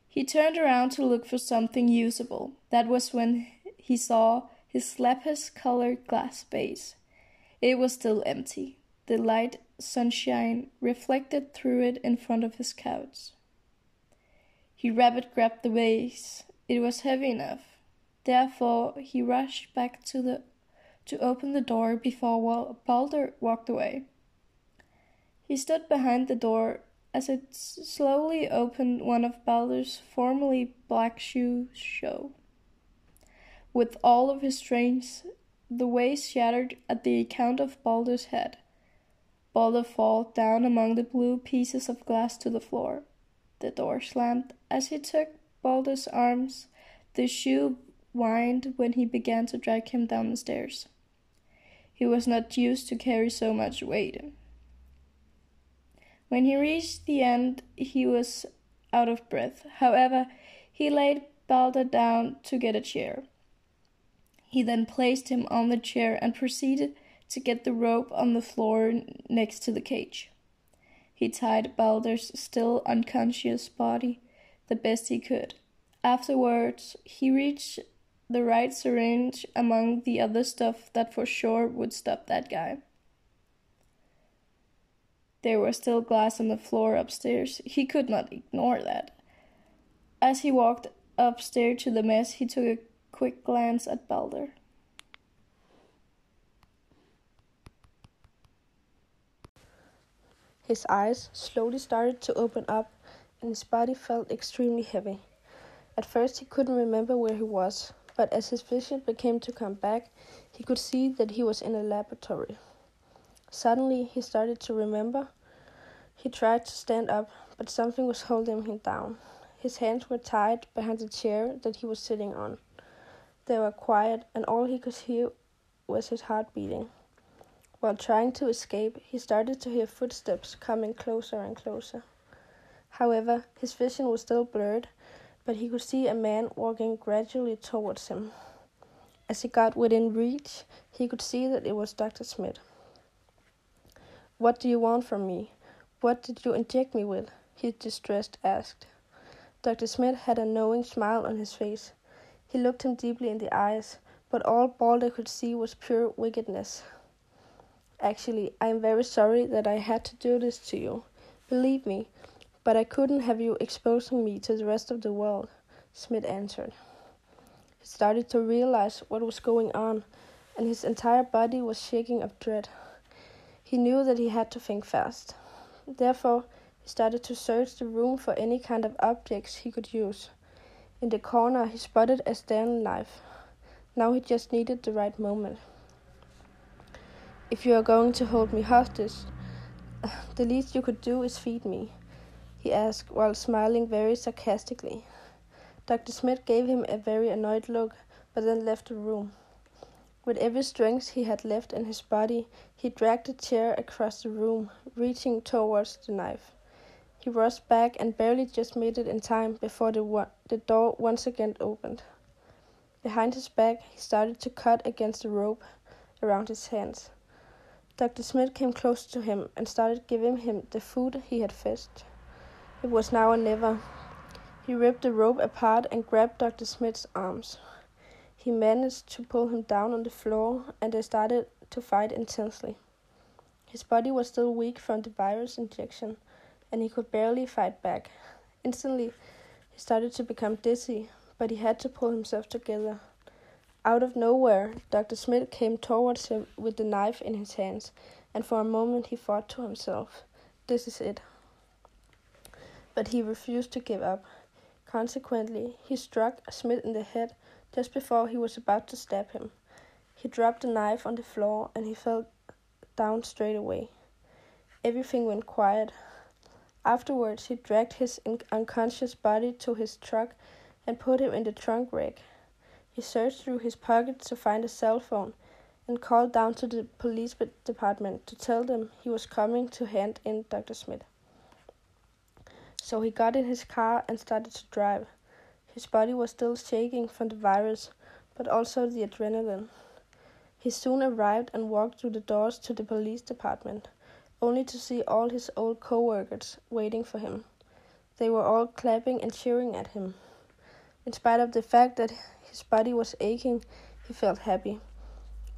He 0.07 0.23
turned 0.23 0.57
around 0.57 0.91
to 0.91 1.05
look 1.05 1.25
for 1.25 1.37
something 1.37 1.89
usable. 1.89 2.53
That 2.69 2.87
was 2.87 3.13
when 3.13 3.47
he 3.77 3.97
saw 3.97 4.43
his 4.67 4.97
lapis 4.97 5.49
colored 5.49 6.07
glass 6.07 6.43
vase. 6.43 6.95
It 7.61 7.77
was 7.77 7.93
still 7.93 8.23
empty. 8.25 8.77
The 9.07 9.17
light 9.17 9.57
sunshine 9.77 10.69
reflected 10.79 11.53
through 11.53 11.83
it 11.83 11.97
in 11.97 12.15
front 12.15 12.45
of 12.45 12.55
his 12.55 12.71
couch. 12.71 13.31
He 14.73 14.89
rabbit 14.89 15.33
grabbed 15.33 15.63
the 15.63 15.69
vase. 15.69 16.43
It 16.69 16.79
was 16.79 17.01
heavy 17.01 17.31
enough. 17.31 17.77
Therefore, 18.23 18.93
he 18.99 19.21
rushed 19.21 19.73
back 19.73 20.03
to 20.05 20.21
the 20.21 20.43
to 21.05 21.19
open 21.19 21.53
the 21.53 21.61
door 21.61 21.95
before 21.95 22.77
Balder 22.85 23.33
walked 23.39 23.69
away. 23.69 24.03
He 25.47 25.57
stood 25.57 25.89
behind 25.89 26.27
the 26.27 26.35
door 26.35 26.81
as 27.13 27.29
it 27.29 27.53
slowly 27.53 28.49
opened 28.49 29.01
one 29.01 29.23
of 29.23 29.45
Balder's 29.45 30.01
formerly 30.13 30.75
black 30.87 31.19
shoes 31.19 31.69
show. 31.73 32.31
With 33.73 33.97
all 34.03 34.29
of 34.29 34.41
his 34.41 34.57
strength, 34.57 35.25
the 35.69 35.87
vase 35.87 36.27
shattered 36.27 36.77
at 36.89 37.03
the 37.03 37.19
account 37.19 37.59
of 37.59 37.81
Balder's 37.83 38.25
head. 38.25 38.57
Balder 39.53 39.83
fell 39.83 40.31
down 40.35 40.65
among 40.65 40.95
the 40.95 41.03
blue 41.03 41.37
pieces 41.37 41.89
of 41.89 42.05
glass 42.05 42.37
to 42.37 42.49
the 42.49 42.59
floor. 42.59 43.03
The 43.59 43.71
door 43.71 44.01
slammed 44.01 44.53
as 44.69 44.87
he 44.87 44.99
took 44.99 45.29
Balder's 45.61 46.07
arms. 46.07 46.67
The 47.13 47.27
shoe 47.27 47.77
whined 48.11 48.73
when 48.77 48.93
he 48.93 49.05
began 49.05 49.45
to 49.47 49.57
drag 49.57 49.89
him 49.89 50.05
down 50.05 50.29
the 50.29 50.37
stairs. 50.37 50.87
He 51.93 52.05
was 52.05 52.27
not 52.27 52.57
used 52.57 52.87
to 52.89 52.95
carry 52.95 53.29
so 53.29 53.53
much 53.53 53.83
weight. 53.83 54.19
When 56.29 56.45
he 56.45 56.55
reached 56.55 57.05
the 57.05 57.21
end, 57.21 57.61
he 57.75 58.05
was 58.05 58.45
out 58.91 59.07
of 59.07 59.29
breath. 59.29 59.65
However, 59.77 60.27
he 60.71 60.89
laid 60.89 61.23
Balder 61.47 61.83
down 61.83 62.37
to 62.43 62.57
get 62.57 62.75
a 62.75 62.81
chair. 62.81 63.23
He 64.47 64.63
then 64.63 64.85
placed 64.85 65.29
him 65.29 65.47
on 65.51 65.69
the 65.69 65.77
chair 65.77 66.17
and 66.21 66.33
proceeded 66.33 66.95
to 67.29 67.39
get 67.39 67.63
the 67.63 67.73
rope 67.73 68.11
on 68.11 68.33
the 68.33 68.41
floor 68.41 68.93
next 69.29 69.59
to 69.63 69.71
the 69.71 69.81
cage. 69.81 70.31
He 71.13 71.29
tied 71.29 71.75
Balder's 71.75 72.31
still 72.39 72.81
unconscious 72.85 73.69
body 73.69 74.19
the 74.67 74.75
best 74.75 75.09
he 75.09 75.19
could. 75.19 75.55
Afterwards, 76.03 76.95
he 77.03 77.31
reached 77.31 77.79
the 78.33 78.43
right 78.43 78.73
syringe 78.73 79.45
among 79.55 80.01
the 80.01 80.19
other 80.19 80.43
stuff 80.43 80.91
that 80.93 81.13
for 81.13 81.25
sure 81.25 81.67
would 81.67 81.93
stop 81.93 82.27
that 82.27 82.49
guy. 82.49 82.77
There 85.43 85.59
was 85.59 85.77
still 85.77 86.01
glass 86.01 86.39
on 86.39 86.47
the 86.47 86.57
floor 86.57 86.95
upstairs. 86.95 87.61
He 87.65 87.85
could 87.85 88.09
not 88.09 88.31
ignore 88.31 88.81
that. 88.81 89.11
As 90.21 90.41
he 90.41 90.51
walked 90.51 90.87
upstairs 91.17 91.83
to 91.83 91.91
the 91.91 92.01
mess, 92.01 92.33
he 92.33 92.45
took 92.45 92.63
a 92.63 92.77
quick 93.11 93.43
glance 93.43 93.87
at 93.87 94.07
Balder. 94.07 94.49
His 100.65 100.85
eyes 100.87 101.29
slowly 101.33 101.77
started 101.77 102.21
to 102.21 102.33
open 102.35 102.63
up, 102.69 102.91
and 103.41 103.49
his 103.49 103.65
body 103.65 103.93
felt 103.93 104.31
extremely 104.31 104.81
heavy. 104.81 105.19
At 105.97 106.05
first, 106.05 106.39
he 106.39 106.45
couldn't 106.45 106.75
remember 106.75 107.17
where 107.17 107.35
he 107.35 107.43
was, 107.43 107.91
but 108.15 108.31
as 108.31 108.49
his 108.49 108.61
vision 108.61 108.99
began 108.99 109.39
to 109.39 109.51
come 109.51 109.73
back, 109.73 110.07
he 110.51 110.63
could 110.63 110.77
see 110.77 111.09
that 111.09 111.31
he 111.31 111.43
was 111.43 111.61
in 111.61 111.75
a 111.75 111.83
laboratory. 111.83 112.57
Suddenly, 113.49 114.05
he 114.05 114.21
started 114.21 114.59
to 114.61 114.73
remember. 114.73 115.29
He 116.15 116.29
tried 116.29 116.65
to 116.65 116.71
stand 116.71 117.09
up, 117.09 117.29
but 117.57 117.69
something 117.69 118.07
was 118.07 118.23
holding 118.23 118.65
him 118.65 118.77
down. 118.77 119.17
His 119.57 119.77
hands 119.77 120.09
were 120.09 120.17
tied 120.17 120.67
behind 120.75 120.99
the 120.99 121.07
chair 121.07 121.55
that 121.63 121.77
he 121.77 121.85
was 121.85 121.99
sitting 121.99 122.33
on. 122.33 122.57
They 123.45 123.59
were 123.59 123.71
quiet, 123.71 124.23
and 124.33 124.45
all 124.45 124.65
he 124.65 124.79
could 124.79 124.95
hear 124.95 125.31
was 125.87 126.09
his 126.09 126.21
heart 126.21 126.53
beating. 126.53 126.89
While 127.79 127.97
trying 127.97 128.31
to 128.33 128.47
escape, 128.47 128.97
he 129.03 129.19
started 129.19 129.59
to 129.61 129.69
hear 129.69 129.85
footsteps 129.85 130.55
coming 130.55 130.93
closer 130.93 131.41
and 131.41 131.55
closer. 131.55 132.03
However, 132.89 133.45
his 133.59 133.73
vision 133.73 134.07
was 134.09 134.21
still 134.21 134.45
blurred, 134.45 134.87
but 135.45 135.57
he 135.57 135.69
could 135.69 135.81
see 135.81 136.07
a 136.07 136.13
man 136.13 136.49
walking 136.55 136.95
gradually 136.95 137.55
towards 137.55 138.07
him. 138.07 138.31
As 139.29 139.41
he 139.41 139.47
got 139.47 139.75
within 139.75 140.13
reach, 140.13 140.63
he 140.91 141.07
could 141.07 141.21
see 141.21 141.47
that 141.47 141.65
it 141.65 141.75
was 141.75 141.93
Dr. 141.93 142.23
Smith. 142.23 142.59
What 144.37 144.59
do 144.59 144.67
you 144.67 144.79
want 144.79 145.05
from 145.05 145.25
me? 145.25 145.51
What 146.01 146.21
did 146.21 146.43
you 146.43 146.53
inject 146.53 146.93
me 146.93 147.03
with? 147.03 147.31
he 147.55 147.71
distressed 147.71 148.37
asked. 148.43 148.87
Dr. 149.61 149.87
Smith 149.87 150.15
had 150.15 150.37
a 150.37 150.45
knowing 150.45 150.83
smile 150.83 151.25
on 151.25 151.37
his 151.37 151.53
face. 151.53 151.93
He 152.47 152.57
looked 152.57 152.83
him 152.83 152.95
deeply 152.95 153.29
in 153.29 153.37
the 153.37 153.53
eyes, 153.55 153.97
but 154.29 154.45
all 154.45 154.67
Balder 154.67 155.09
could 155.09 155.27
see 155.27 155.55
was 155.55 155.75
pure 155.75 156.09
wickedness. 156.17 156.83
Actually, 157.99 158.53
I 158.59 158.67
am 158.67 158.81
very 158.81 159.03
sorry 159.03 159.45
that 159.45 159.65
I 159.65 159.77
had 159.77 160.03
to 160.05 160.15
do 160.17 160.37
this 160.37 160.57
to 160.69 160.77
you. 160.77 161.05
Believe 161.47 161.85
me, 161.85 162.09
but 162.63 162.77
I 162.77 162.83
couldn't 162.83 163.21
have 163.21 163.41
you 163.41 163.57
exposing 163.59 164.23
me 164.23 164.39
to 164.39 164.55
the 164.55 164.65
rest 164.65 164.91
of 164.91 165.01
the 165.01 165.11
world, 165.11 165.49
Smith 165.91 166.25
answered. 166.25 166.71
He 167.79 167.85
started 167.85 168.29
to 168.29 168.39
realize 168.39 169.03
what 169.09 169.21
was 169.21 169.39
going 169.39 169.71
on, 169.73 170.03
and 170.57 170.67
his 170.67 170.83
entire 170.83 171.23
body 171.23 171.61
was 171.61 171.81
shaking 171.81 172.23
of 172.23 172.39
dread. 172.39 172.69
He 173.63 173.77
knew 173.77 174.03
that 174.03 174.19
he 174.19 174.29
had 174.29 174.51
to 174.51 174.59
think 174.59 174.85
fast. 174.85 175.35
Therefore, 175.87 176.45
he 176.81 176.87
started 176.89 177.23
to 177.23 177.35
search 177.35 177.75
the 177.75 177.85
room 177.85 178.17
for 178.17 178.33
any 178.35 178.59
kind 178.59 178.85
of 178.85 178.95
objects 178.99 179.55
he 179.55 179.71
could 179.71 179.93
use. 179.93 180.29
In 181.01 181.09
the 181.09 181.19
corner, 181.19 181.65
he 181.65 181.77
spotted 181.77 182.21
a 182.25 182.33
Stanley 182.33 182.81
knife. 182.81 183.21
Now 183.95 184.13
he 184.13 184.21
just 184.21 184.51
needed 184.51 184.83
the 184.83 184.91
right 184.91 185.17
moment. 185.19 185.57
If 187.51 187.65
you 187.65 187.75
are 187.75 187.83
going 187.83 188.13
to 188.13 188.25
hold 188.25 188.53
me 188.53 188.61
hostage, 188.61 189.13
the 190.35 190.45
least 190.45 190.73
you 190.73 190.81
could 190.81 191.01
do 191.01 191.23
is 191.23 191.37
feed 191.37 191.65
me, 191.65 191.91
he 192.63 192.71
asked 192.71 193.11
while 193.11 193.33
smiling 193.33 193.85
very 193.85 194.15
sarcastically. 194.15 195.03
Dr. 195.85 196.13
Smith 196.13 196.45
gave 196.45 196.65
him 196.65 196.85
a 196.87 196.97
very 196.97 197.27
annoyed 197.27 197.67
look, 197.67 197.93
but 198.33 198.45
then 198.45 198.63
left 198.63 198.87
the 198.87 198.95
room. 198.95 199.33
With 200.23 200.37
every 200.37 200.63
strength 200.63 201.09
he 201.09 201.25
had 201.25 201.43
left 201.43 201.73
in 201.73 201.83
his 201.83 202.01
body, 202.01 202.47
he 202.73 202.87
dragged 202.87 203.27
the 203.27 203.33
chair 203.33 203.73
across 203.77 204.23
the 204.23 204.29
room, 204.29 204.71
reaching 204.95 205.41
towards 205.41 205.97
the 205.97 206.13
knife. 206.13 206.53
He 207.19 207.29
rushed 207.29 207.67
back 207.67 207.97
and 207.99 208.15
barely 208.15 208.45
just 208.45 208.77
made 208.77 208.97
it 208.97 209.09
in 209.09 209.19
time 209.19 209.55
before 209.55 209.91
the, 209.91 210.29
the 210.47 210.57
door 210.59 210.95
once 210.97 211.27
again 211.27 211.57
opened. 211.59 212.03
Behind 213.03 213.33
his 213.33 213.49
back, 213.49 213.81
he 213.81 213.97
started 213.97 214.39
to 214.39 214.49
cut 214.49 214.81
against 214.87 215.23
the 215.23 215.29
rope 215.29 215.65
around 216.21 216.47
his 216.47 216.67
hands. 216.67 217.09
Dr. 217.97 218.23
Smith 218.23 218.53
came 218.53 218.71
close 218.71 219.05
to 219.07 219.21
him 219.21 219.49
and 219.57 219.67
started 219.67 220.07
giving 220.07 220.37
him 220.37 220.65
the 220.71 220.79
food 220.79 221.23
he 221.27 221.41
had 221.41 221.51
fetched. 221.51 222.05
It 222.83 222.91
was 222.91 223.13
now 223.13 223.31
or 223.31 223.37
never. 223.37 223.79
He 224.67 224.75
ripped 224.75 225.03
the 225.03 225.13
rope 225.13 225.39
apart 225.39 225.85
and 225.89 226.05
grabbed 226.05 226.39
Dr. 226.39 226.65
Smith's 226.65 227.07
arms. 227.15 227.57
He 228.35 228.51
managed 228.51 229.07
to 229.11 229.23
pull 229.23 229.47
him 229.47 229.61
down 229.61 229.93
on 229.93 230.03
the 230.03 230.09
floor, 230.09 230.65
and 230.81 230.91
they 230.91 231.01
started 231.01 231.47
to 231.69 231.81
fight 231.81 232.11
intensely. 232.11 232.75
His 233.65 233.83
body 233.83 234.11
was 234.11 234.27
still 234.27 234.53
weak 234.53 234.79
from 234.79 235.01
the 235.01 235.11
virus 235.11 235.57
injection, 235.57 236.17
and 236.73 236.81
he 236.81 236.89
could 236.89 237.09
barely 237.09 237.45
fight 237.45 237.81
back. 237.81 238.11
Instantly, 238.65 239.13
he 239.71 239.79
started 239.79 240.11
to 240.15 240.23
become 240.23 240.55
dizzy, 240.55 241.09
but 241.37 241.51
he 241.51 241.55
had 241.55 241.79
to 241.79 241.89
pull 241.89 242.11
himself 242.11 242.49
together. 242.49 242.99
Out 243.85 244.03
of 244.03 244.17
nowhere, 244.17 244.73
Dr. 244.91 245.15
Smith 245.15 245.51
came 245.51 245.77
towards 245.77 246.27
him 246.27 246.47
with 246.57 246.75
the 246.75 246.83
knife 246.83 247.21
in 247.21 247.35
his 247.35 247.53
hands, 247.53 247.93
and 248.33 248.45
for 248.45 248.59
a 248.59 248.65
moment 248.65 249.07
he 249.07 249.15
thought 249.15 249.47
to 249.49 249.61
himself, 249.61 250.23
This 250.67 250.85
is 250.85 250.99
it. 250.99 251.21
But 252.95 253.09
he 253.09 253.21
refused 253.21 253.71
to 253.73 253.79
give 253.79 254.01
up. 254.01 254.25
Consequently, 254.85 255.77
he 255.83 255.95
struck 255.95 256.51
Smith 256.51 256.85
in 256.85 256.93
the 256.93 257.03
head 257.03 257.35
just 257.73 257.91
before 257.91 258.27
he 258.27 258.37
was 258.37 258.55
about 258.55 258.87
to 258.87 258.95
stab 258.95 259.31
him, 259.31 259.51
he 260.13 260.27
dropped 260.27 260.61
the 260.61 260.67
knife 260.67 261.07
on 261.07 261.15
the 261.15 261.23
floor 261.23 261.71
and 261.73 261.87
he 261.87 261.95
fell 261.95 262.27
down 262.95 263.23
straight 263.23 263.55
away. 263.55 263.89
Everything 264.83 265.25
went 265.25 265.47
quiet. 265.47 265.91
Afterwards, 266.85 267.47
he 267.47 267.55
dragged 267.55 267.93
his 267.93 268.21
unconscious 268.51 269.15
body 269.15 269.51
to 269.53 269.73
his 269.73 269.97
truck 269.97 270.35
and 270.85 270.99
put 270.99 271.19
him 271.19 271.33
in 271.33 271.45
the 271.45 271.51
trunk 271.51 271.89
rack. 271.91 272.19
He 272.91 273.01
searched 273.01 273.41
through 273.41 273.59
his 273.59 273.75
pockets 273.75 274.29
to 274.29 274.35
find 274.35 274.63
a 274.63 274.67
cell 274.67 274.99
phone 274.99 275.33
and 275.87 275.99
called 275.99 276.31
down 276.31 276.53
to 276.55 276.67
the 276.67 276.83
police 276.99 277.35
department 277.63 278.27
to 278.27 278.35
tell 278.35 278.63
them 278.63 278.91
he 279.01 279.09
was 279.09 279.25
coming 279.25 279.67
to 279.69 279.87
hand 279.87 280.19
in 280.23 280.45
Dr. 280.47 280.75
Smith. 280.75 281.03
So 282.85 282.99
he 282.99 283.11
got 283.11 283.37
in 283.37 283.45
his 283.45 283.63
car 283.63 284.03
and 284.09 284.19
started 284.19 284.53
to 284.55 284.65
drive. 284.69 285.07
His 285.73 285.85
body 285.85 286.13
was 286.13 286.31
still 286.31 286.57
shaking 286.57 287.07
from 287.07 287.29
the 287.29 287.35
virus, 287.37 287.91
but 288.35 288.45
also 288.45 288.87
the 288.87 289.07
adrenaline. 289.07 289.69
He 290.59 290.69
soon 290.69 291.01
arrived 291.01 291.49
and 291.53 291.69
walked 291.69 292.01
through 292.01 292.09
the 292.09 292.19
doors 292.19 292.59
to 292.59 292.73
the 292.73 292.83
police 292.83 293.21
department, 293.21 293.87
only 294.41 294.65
to 294.65 294.77
see 294.77 295.01
all 295.03 295.29
his 295.29 295.49
old 295.55 295.79
co-workers 295.79 296.57
waiting 296.69 297.05
for 297.05 297.19
him. 297.19 297.45
They 298.17 298.29
were 298.29 298.43
all 298.43 298.67
clapping 298.67 299.23
and 299.23 299.33
cheering 299.33 299.77
at 299.77 299.95
him. 299.95 300.15
In 301.05 301.13
spite 301.13 301.39
of 301.39 301.53
the 301.53 301.61
fact 301.61 301.95
that 301.95 302.11
his 302.41 302.63
body 302.63 302.93
was 302.93 303.15
aching, 303.21 303.63
he 304.05 304.13
felt 304.13 304.39
happy. 304.39 304.81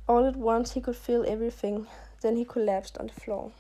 All 0.08 0.28
at 0.28 0.36
once 0.36 0.74
he 0.74 0.80
could 0.80 0.96
feel 0.96 1.26
everything, 1.28 1.88
then 2.22 2.36
he 2.36 2.46
collapsed 2.46 3.00
on 3.00 3.08
the 3.08 3.14
floor. 3.14 3.52